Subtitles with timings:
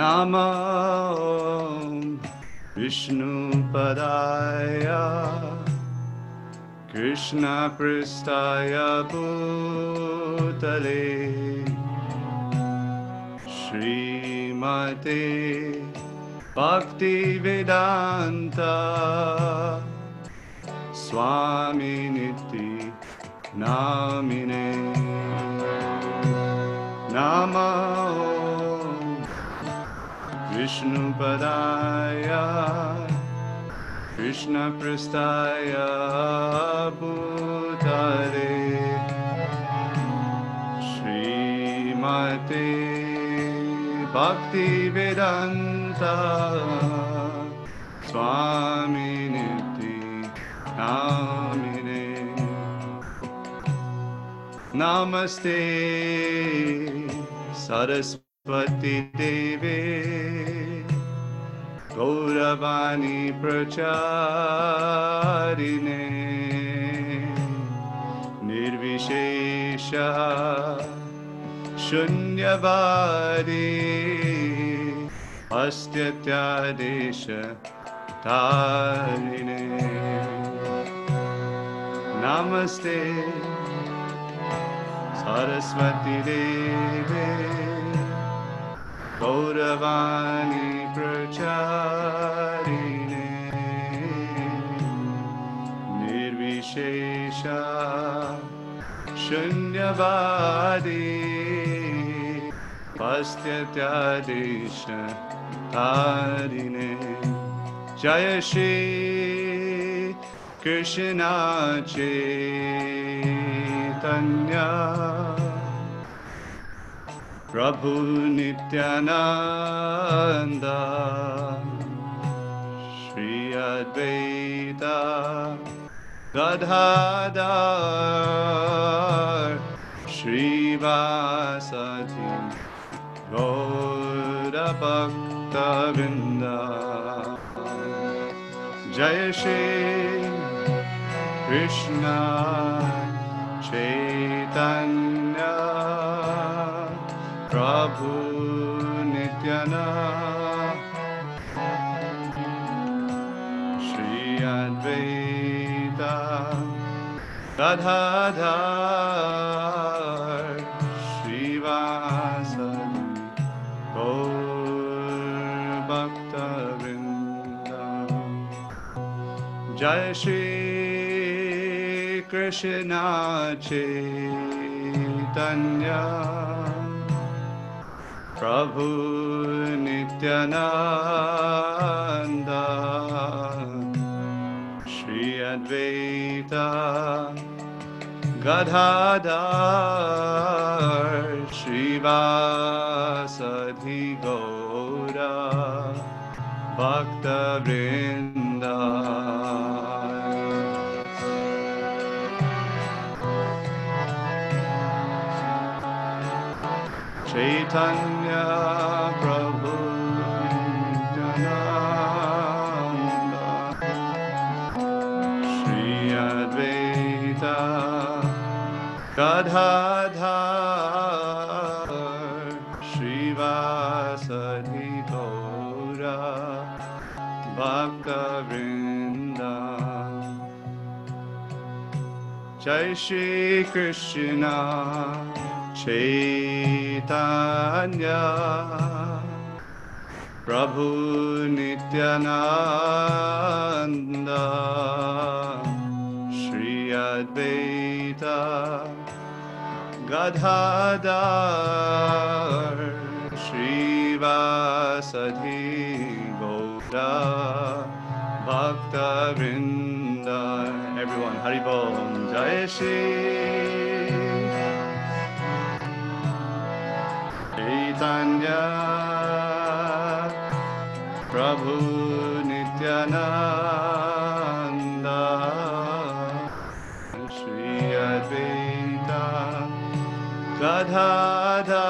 [0.00, 0.48] Namo
[2.74, 3.76] Vishnupadaya
[6.90, 10.96] Krishna Pristaya Bhutale
[13.44, 15.20] Srimate
[16.54, 18.76] Bhakti Vedanta
[20.94, 22.90] Swami Niti
[23.54, 24.70] Namine
[30.60, 32.26] विष्णुपराय
[34.16, 35.72] कृष्णपृष्ठाय
[36.98, 38.58] भूतरे
[40.90, 42.66] श्रीमते
[44.14, 46.04] भक्तिवेदान्त
[48.10, 49.48] स्वामिनि
[50.78, 51.70] नामि
[54.82, 55.60] नमस्ते
[57.66, 59.78] सरस्वती पतिदेवे
[61.96, 63.98] गौरवाणी प्रचारिणे
[68.50, 69.90] निर्विशेष
[71.88, 73.68] शून्यवादे
[75.60, 77.24] अस्त्यत्यादेश
[78.24, 79.60] तारिणे
[82.24, 83.00] नमस्ते
[85.22, 87.59] सरस्वती देवे
[89.20, 91.50] गौरवाणी प्रचारिणे।
[96.02, 97.58] निर्विशेषा
[99.16, 100.10] शून्यवादे।
[103.00, 104.84] पस्त्यत्यादेश
[105.74, 106.96] तारिणे
[108.02, 110.12] जय श्री
[110.64, 111.34] कृष्णा
[111.88, 112.26] चैतन्या
[117.52, 117.92] प्रभु
[118.34, 119.06] नित्यानन्द
[122.98, 124.98] श्री अद्वैता
[126.36, 126.62] दध
[130.16, 132.28] श्रीवासति
[133.32, 134.54] गौरभक्तविन्द।
[138.96, 139.64] जय श्री
[141.48, 142.04] कृष्ण
[143.70, 145.09] चैतन्
[147.90, 148.10] प्रभु
[153.86, 154.20] श्री
[154.50, 156.14] अद्वैता
[157.60, 158.46] गधाधर
[161.08, 162.92] श्रीवासन
[165.90, 167.70] भक्तवृन्द
[169.80, 170.44] जय श्री
[172.30, 172.92] कृष्ण
[173.68, 174.90] चैतन्या।
[178.40, 178.84] प्रभु
[179.80, 180.20] नित्यनन्द
[184.92, 186.62] श्री अद्वैता
[188.46, 188.86] गदा
[191.58, 192.30] श्रीवासधि
[194.24, 195.34] गौरा
[196.80, 198.29] भक्तवृन्द
[207.30, 209.78] Chaitanya Prabhu
[210.90, 211.54] Nityananda
[215.54, 217.62] Shri Advaita
[219.14, 220.10] Gadadhar
[222.90, 226.18] Srivasadi Gaura
[227.56, 229.56] Bhakta Vrinda.
[232.58, 234.56] Jai Shri Krishna.
[235.76, 236.39] Chaitanya
[240.46, 242.02] Prabhu Nityananda
[246.30, 248.40] Shri Advaita
[250.08, 251.06] Gadadhar
[253.44, 254.90] Srivasadi
[256.40, 257.14] Gaura
[258.44, 260.42] Bhakta Vrinda
[260.98, 263.59] Everyone, Haribol Jai Shri
[268.00, 268.64] Chaitanya
[271.28, 271.76] Prabhu
[272.48, 273.20] Nityananda
[277.28, 279.26] Shri Advaita
[280.58, 281.89] Gadadhar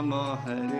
[0.00, 0.79] Hare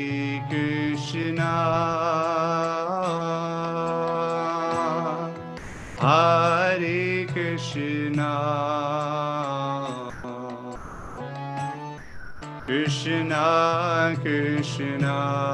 [14.61, 15.50] Krishna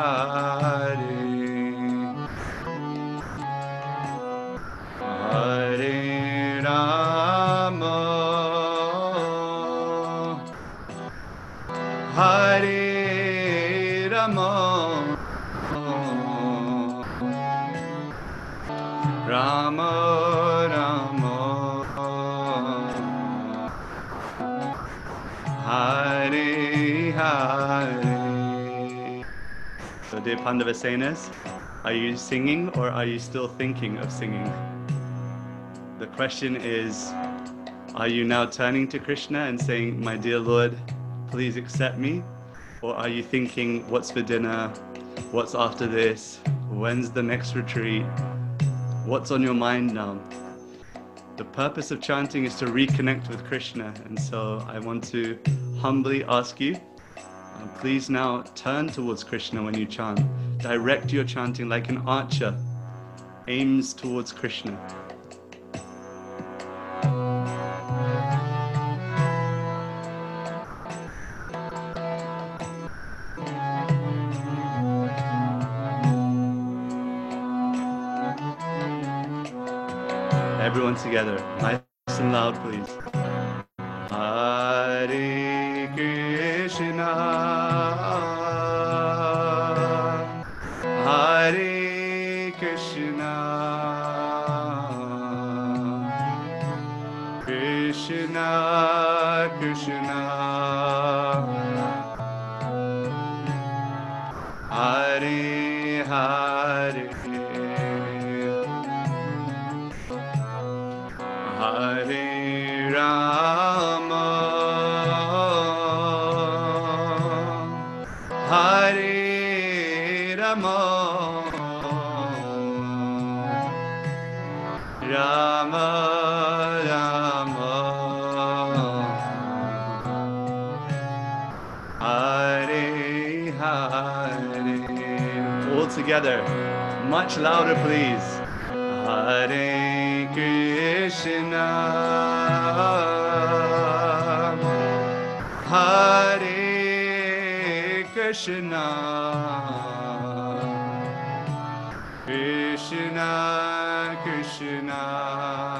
[30.31, 31.29] Dear Pandavasenas,
[31.83, 34.49] are you singing or are you still thinking of singing?
[35.99, 37.11] the question is
[37.97, 40.79] Are you now turning to Krishna and saying, My dear Lord,
[41.33, 42.23] please accept me?
[42.81, 44.69] Or are you thinking, What's for dinner?
[45.33, 46.39] What's after this?
[46.69, 48.05] When's the next retreat?
[49.05, 50.17] What's on your mind now?
[51.39, 55.37] The purpose of chanting is to reconnect with Krishna, and so I want to
[55.81, 56.79] humbly ask you
[57.61, 60.21] uh, please now turn towards Krishna when you chant.
[60.59, 62.57] Direct your chanting like an archer
[63.49, 64.79] aims towards Krishna.
[80.61, 81.81] Everyone together, nice
[82.19, 83.20] and loud, please.
[136.23, 136.43] Together,
[137.09, 138.41] much louder please.
[139.07, 141.69] Hare Krishna.
[145.71, 146.45] Hare
[148.13, 148.87] Krishna.
[152.27, 153.31] Krishna
[154.23, 155.80] Krishna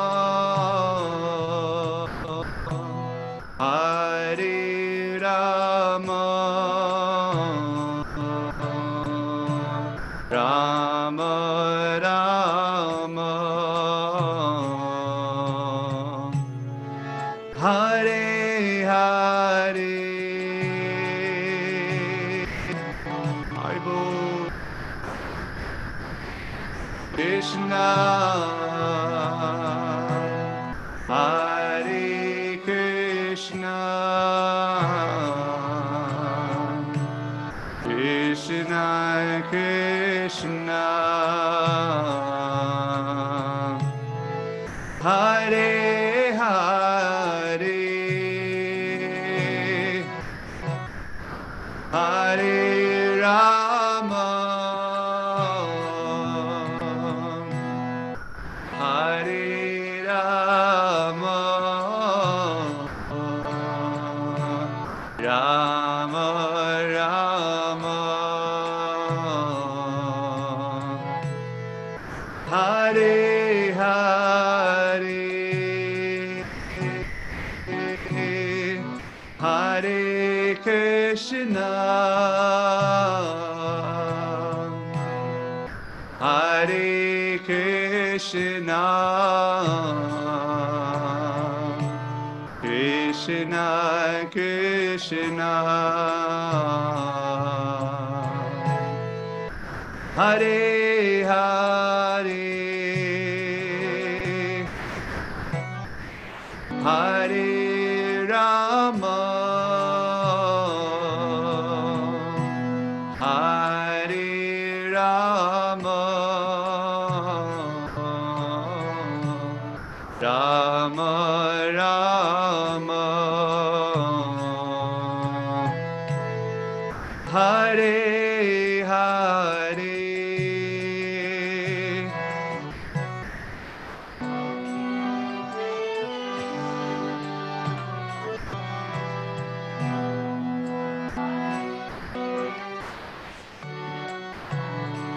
[66.01, 67.30] Rama Rama
[100.19, 100.50] Hare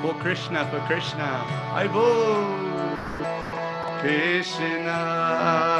[0.04, 2.98] For Krishna, for Krishna, I vote
[4.00, 5.73] Krishna.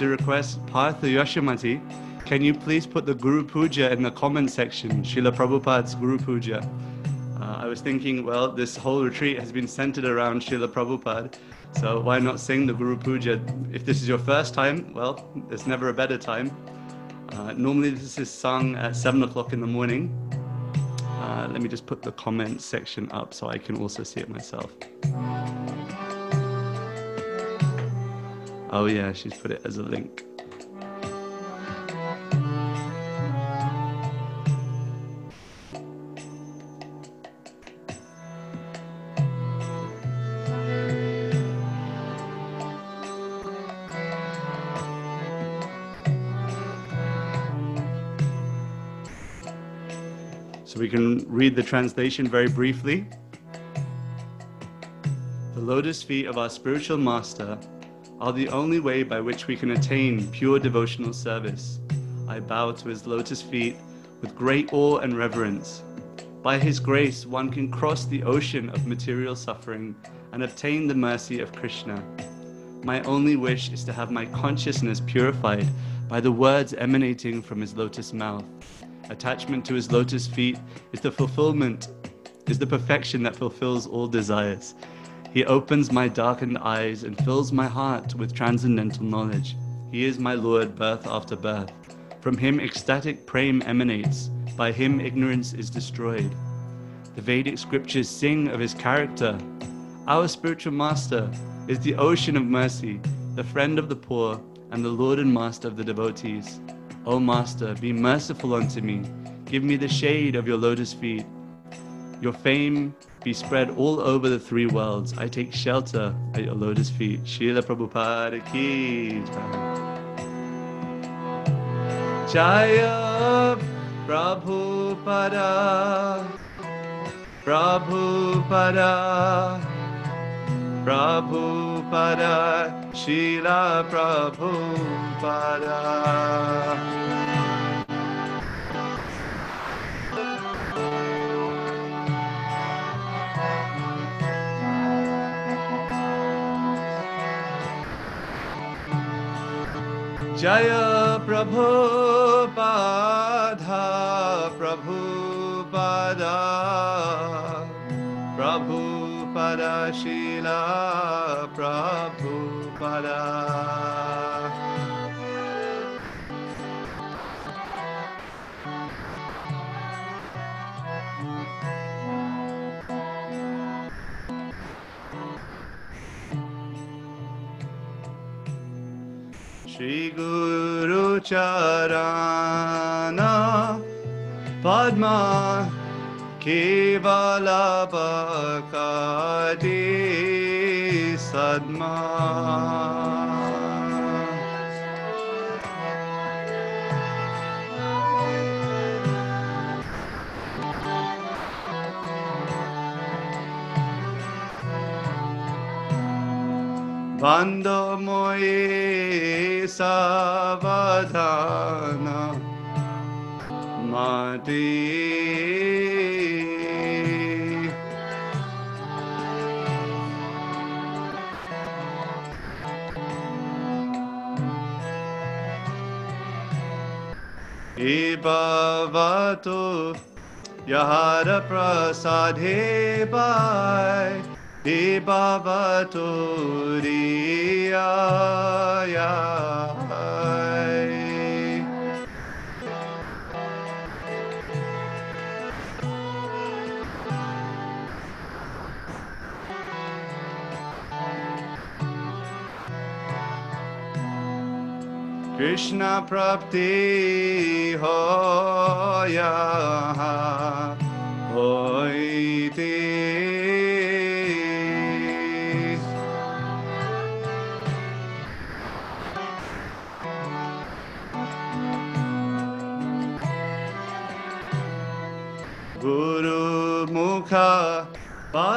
[0.00, 1.78] To request Partha Yoshamati.
[2.24, 5.02] Can you please put the Guru Puja in the comment section?
[5.02, 6.66] Srila Prabhupada's Guru Puja.
[7.38, 11.34] Uh, I was thinking, well, this whole retreat has been centered around Srila Prabhupada.
[11.78, 13.38] So why not sing the Guru Puja?
[13.74, 16.50] If this is your first time, well, there's never a better time.
[17.32, 20.08] Uh, normally this is sung at 7 o'clock in the morning.
[21.20, 24.30] Uh, let me just put the comment section up so I can also see it
[24.30, 24.74] myself.
[28.72, 30.24] Oh yeah, she's put it as a link.
[50.64, 53.08] So we can read the translation very briefly.
[55.54, 57.58] The lotus feet of our spiritual master
[58.20, 61.80] are the only way by which we can attain pure devotional service.
[62.28, 63.76] I bow to his lotus feet
[64.20, 65.82] with great awe and reverence.
[66.42, 69.94] By his grace, one can cross the ocean of material suffering
[70.32, 72.02] and obtain the mercy of Krishna.
[72.82, 75.66] My only wish is to have my consciousness purified
[76.08, 78.44] by the words emanating from his lotus mouth.
[79.08, 80.58] Attachment to his lotus feet
[80.92, 81.88] is the fulfillment,
[82.46, 84.74] is the perfection that fulfills all desires.
[85.32, 89.56] He opens my darkened eyes and fills my heart with transcendental knowledge.
[89.92, 91.70] He is my Lord, birth after birth.
[92.20, 96.34] From him ecstatic prem emanates, by him ignorance is destroyed.
[97.14, 99.38] The Vedic scriptures sing of his character.
[100.06, 101.30] Our spiritual master
[101.68, 103.00] is the ocean of mercy,
[103.36, 104.40] the friend of the poor,
[104.72, 106.60] and the Lord and master of the devotees.
[107.06, 109.02] O Master, be merciful unto me.
[109.46, 111.24] Give me the shade of your lotus feet.
[112.20, 115.16] Your fame be spread all over the three worlds.
[115.16, 117.24] I take shelter at your lotus feet.
[117.24, 119.22] Srila Prabhupada ki.
[122.30, 123.56] Jaya
[124.06, 125.50] Prabhupada.
[127.44, 128.92] Prabhupada.
[130.84, 132.34] Prabhupada.
[132.92, 135.00] Srila Prabhupada.
[150.40, 150.70] जय
[151.26, 151.64] प्रभु
[152.56, 153.80] पाधा
[158.38, 158.78] प्रभु
[159.34, 160.60] पदशीला
[161.56, 162.32] प्रभु
[162.80, 163.79] पदा।
[179.80, 181.80] Shri Guru Charana
[184.62, 185.72] Padma
[186.38, 188.76] Kevala Bhakati
[191.16, 191.96] Sadma.
[207.20, 208.69] Bando moye
[209.80, 210.60] savadana
[213.90, 214.68] mati
[228.60, 229.96] Ibavatu
[230.66, 233.06] Yahara prasadhe
[234.62, 237.00] E Baba Toriya
[255.40, 259.30] Krishna Prapti Hoya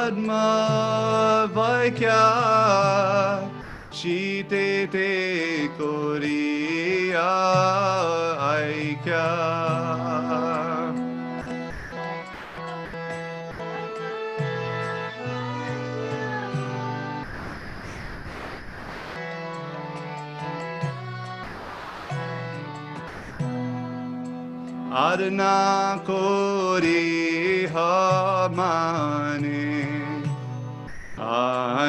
[0.04, 2.24] Padma Vaikya
[3.90, 7.32] Shite te Korea
[8.52, 9.28] Aikya.
[24.92, 29.53] Adna Kori Hamane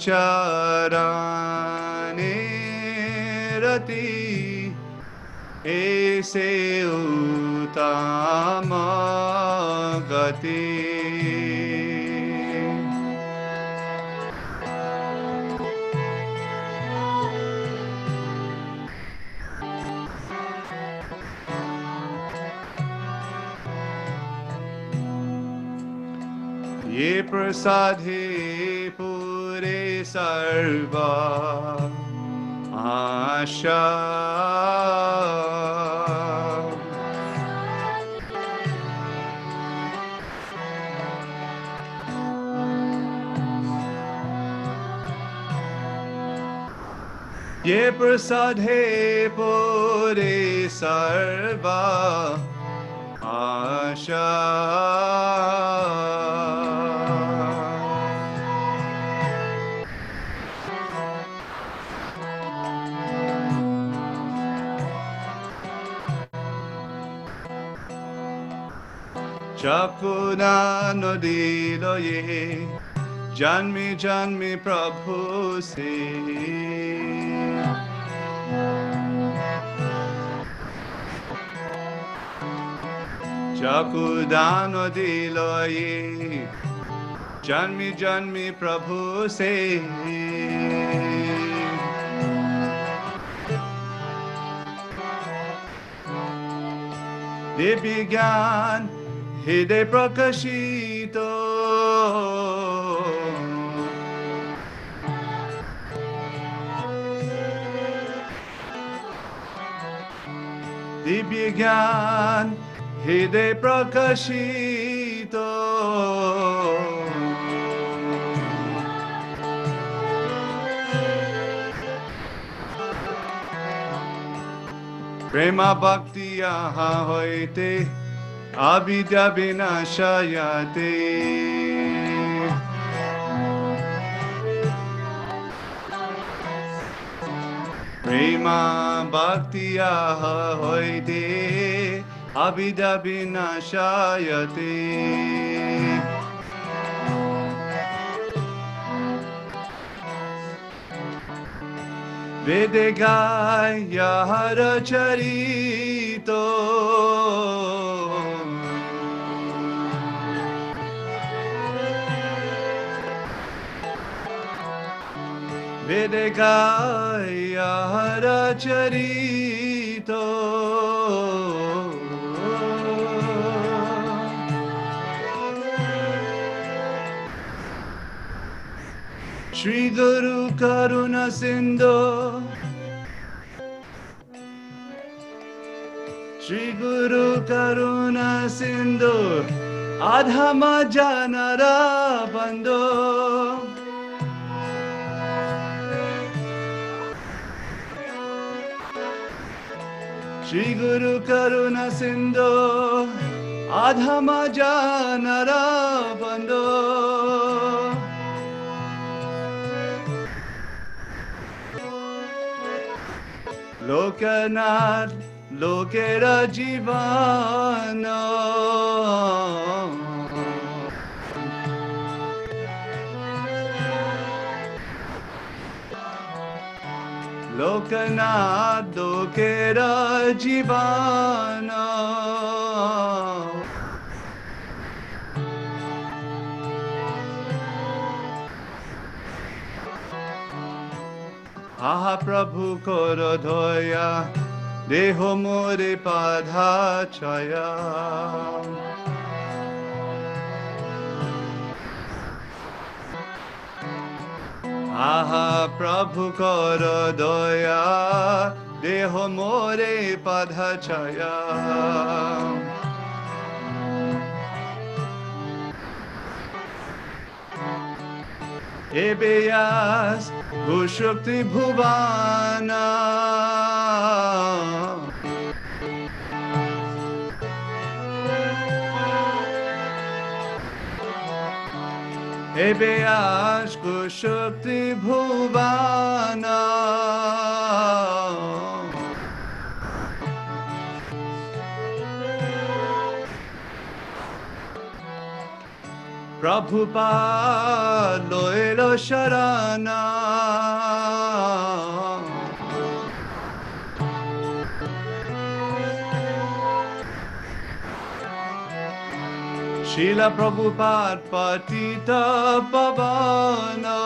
[0.00, 1.20] उचाराने
[3.60, 4.08] रति
[5.66, 6.48] ऐसे
[6.88, 8.70] उताम
[10.10, 10.66] गति।
[27.30, 28.19] प्रसाद है
[30.10, 31.08] सर्वा
[32.82, 33.82] आशा।
[47.66, 51.80] ये प्रसाद है पूरे सर्वा
[53.30, 54.26] आशा।
[69.99, 70.55] चकुना
[70.95, 72.33] नदीलो ये
[73.35, 75.15] जन्मी जन्मी प्रभु
[75.69, 75.95] से
[83.59, 86.47] चकुदान दिलो ये
[87.45, 89.53] जन्मी जन्मी प्रभु से
[99.46, 101.16] হৃদয় প্রকাশিত।
[111.04, 112.46] দিব্য জ্ঞান
[113.04, 115.34] হৃদয় প্রকাশিত।
[125.32, 127.70] প্রেমা ভক্তি আহা হইতে
[128.56, 131.50] عبد بنا شياطين
[138.04, 138.62] প্রেমা
[139.14, 139.94] ভক্তিয়া
[140.62, 141.24] হইতে
[142.46, 144.76] আবিদা বিনাশায়তে
[152.46, 153.80] বেদে গায়
[154.90, 156.30] চরিত।
[165.90, 167.74] Vede Gaya
[168.54, 170.22] Charito
[179.52, 182.40] Shri Guru Karuna Sindhu
[186.40, 189.44] Shri Guru Karuna Sindhu
[189.98, 193.49] Adhama Janara Bandhu
[200.52, 202.52] Shri Guru করুণা সিন্ধু
[203.86, 205.64] আধম জানরা
[206.22, 206.66] বন্ধু।
[213.88, 215.10] লোকনাথ
[215.62, 218.04] লোকেরা জীবন
[227.60, 229.78] লোকনাথ লোকের
[230.38, 231.68] জীবন
[241.90, 244.08] আহা প্রভু কর ধয়া
[244.88, 246.72] দেহ মোরে পাধা
[247.12, 247.70] ছয়া
[255.00, 256.82] আহা প্রভু কর
[257.20, 257.84] দয়া
[258.82, 261.36] দেহ মোরে পাধা soya.
[269.20, 270.24] বেয়াস
[270.66, 272.86] ভূশক্তি ভুবানা
[282.67, 286.61] এবেয়াস কুশক্তি ভুবানা
[296.45, 300.28] Prabhupada Loelo Sharana
[310.00, 314.00] Srila Prabhupada Patita Pavana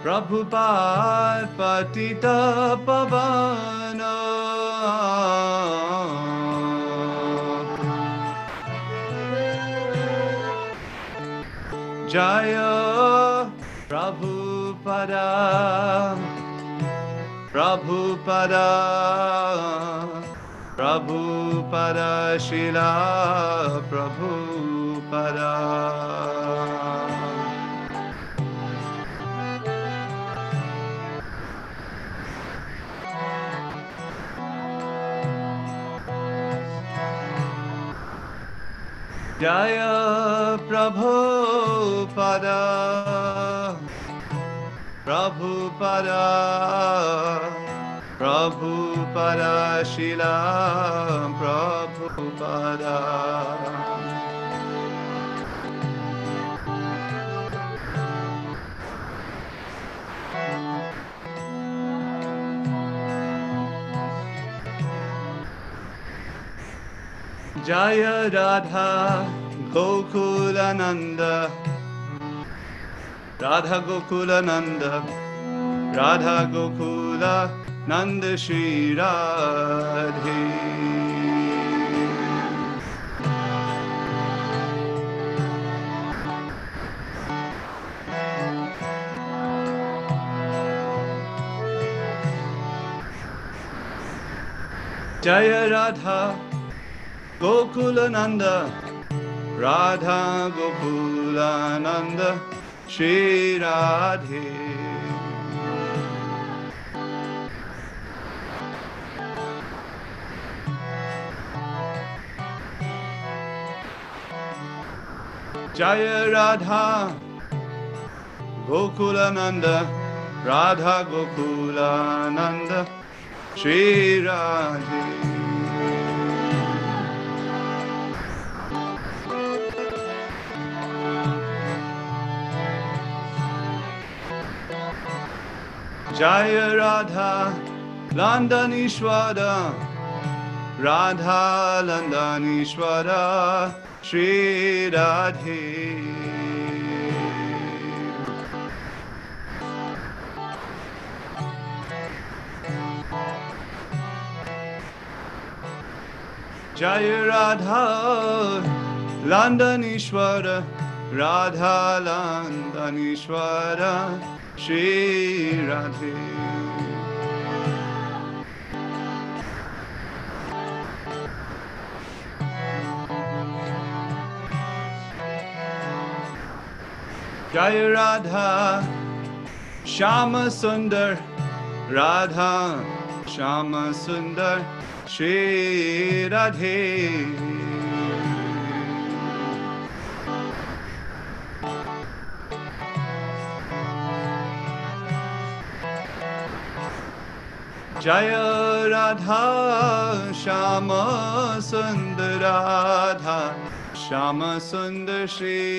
[0.00, 4.16] Prabhupada Patita Pavana
[12.08, 13.52] Jaya
[13.90, 15.28] Prabhupada
[17.52, 18.66] Prabhupada
[20.76, 22.12] Prabhupada
[22.46, 22.90] शिला
[23.90, 25.50] प्रभुपदा
[39.42, 39.78] जय
[40.70, 42.58] प्रभुपदा
[45.40, 46.28] প্রভু পরা
[48.18, 48.72] প্রভু
[49.14, 50.36] পরাশিলা
[51.38, 52.04] প্রভু
[52.40, 52.98] পরা
[67.68, 68.90] জয় রাধা
[69.74, 71.20] গোকুলানন্দ
[73.42, 74.82] রাধা গোকুলানন্দ
[75.98, 77.36] রাধা গোকুলা
[77.88, 80.42] নন্দ শ্রী রাধে।
[95.22, 96.20] জয় Radha
[97.40, 98.42] Gokul Nanda.
[99.60, 100.22] Radha
[100.56, 102.20] Gokulananda
[102.88, 103.14] Shri
[103.58, 104.99] Radhe.
[115.80, 117.16] Jaya Radha.
[118.68, 119.88] Gokulananda
[120.44, 122.86] Radha Gokulananda.
[123.54, 125.00] Shri Radhe.
[136.12, 137.56] Jaya Radha
[138.12, 139.72] Landanishwara.
[140.78, 145.54] Radha Landanishwara Shri Radhe.
[156.74, 158.64] Jaya Radha
[159.22, 160.58] Londonishvara
[161.12, 163.94] Radha Londonishvara
[164.56, 166.69] Shri Radhe
[177.52, 178.86] Jai Radha
[179.82, 181.20] Shama Sundar
[181.90, 182.84] Radha
[183.26, 184.64] Shama Sundar
[185.04, 187.34] Shri Radhe
[197.98, 203.69] Jaya Radha Shama Sundar Radha
[204.10, 205.70] Shyam सुन्दशीराधे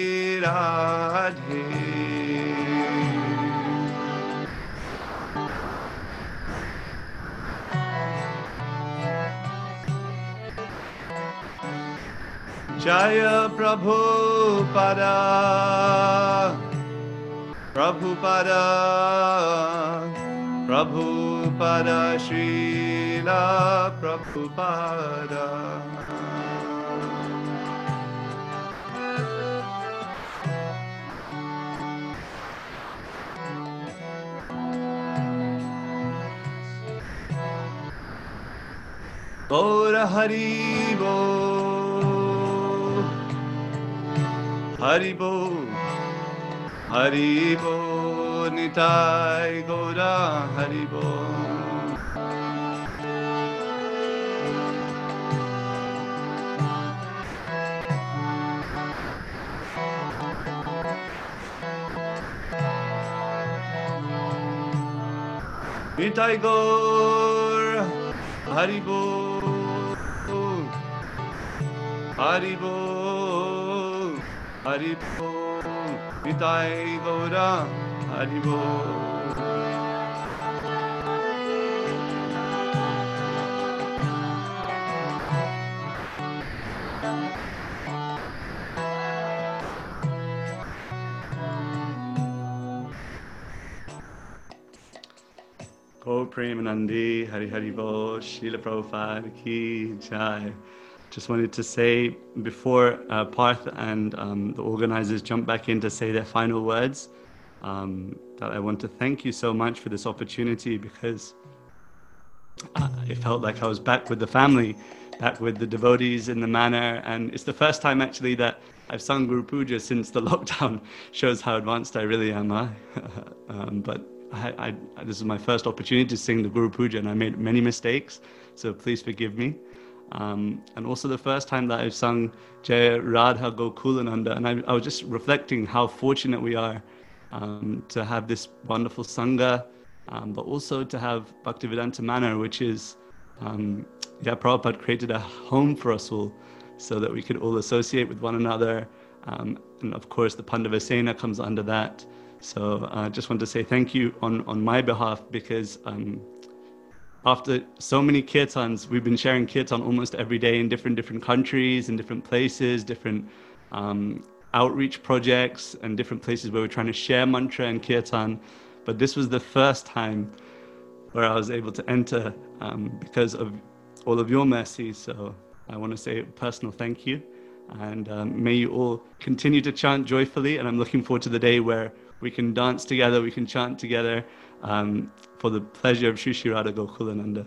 [12.79, 13.95] जय प्रभु
[14.63, 15.17] परा।
[17.73, 18.47] प्रभु पर।
[20.67, 21.03] प्रभु
[21.51, 23.43] परशीला
[24.01, 25.51] प्रभु पर।
[39.51, 41.51] Gaura Haribol
[44.81, 45.67] Haribol,
[46.87, 51.99] Haribol, Nitai Gora Haribol.
[65.97, 67.40] Nitai Gor
[68.51, 69.95] Haribol,
[72.17, 73.31] Haribol.
[74.65, 75.63] Haribol,
[76.25, 77.65] Nitai Gaura,
[78.11, 79.00] Haribol.
[96.31, 100.53] Premanandi, Hari Haribol, Srila Prabhupada Ki Jai.
[101.09, 105.89] Just wanted to say before uh, Parth and um, the organizers jump back in to
[105.89, 107.09] say their final words,
[107.63, 111.33] um, that I want to thank you so much for this opportunity because
[112.75, 114.77] uh, it felt like I was back with the family,
[115.19, 119.01] back with the devotees in the manor, and it's the first time actually that I've
[119.01, 120.81] sung Guru Puja since the lockdown.
[121.11, 122.49] Shows how advanced I really am.
[122.49, 122.67] Huh?
[123.49, 127.09] um, but I, I, this is my first opportunity to sing the Guru Puja, and
[127.09, 128.21] I made many mistakes,
[128.55, 129.55] so please forgive me.
[130.13, 132.31] Um, and also the first time that I've sung
[132.63, 136.81] Jaya Radha Gokulananda, and I, I was just reflecting how fortunate we are
[137.31, 139.65] um, to have this wonderful Sangha,
[140.09, 142.97] um, but also to have Bhaktivedanta Manor, which is,
[143.39, 143.85] um,
[144.21, 146.33] yeah, Prabhupada created a home for us all
[146.77, 148.87] so that we could all associate with one another.
[149.25, 152.05] Um, and of course, the Pandavasena comes under that.
[152.41, 156.19] So I uh, just want to say thank you on, on my behalf because um,
[157.25, 161.87] after so many kirtans, we've been sharing kirtan almost every day in different different countries,
[161.87, 163.29] in different places, different
[163.71, 164.23] um,
[164.55, 168.39] outreach projects, and different places where we're trying to share mantra and kirtan.
[168.85, 170.31] But this was the first time
[171.11, 173.53] where I was able to enter um, because of
[174.05, 174.93] all of your mercy.
[174.93, 175.35] So
[175.69, 177.21] I want to say a personal thank you.
[177.79, 180.57] And um, may you all continue to chant joyfully.
[180.57, 183.79] And I'm looking forward to the day where we can dance together, we can chant
[183.79, 184.25] together
[184.61, 187.45] um, for the pleasure of Sri Shri Radha Gokulananda.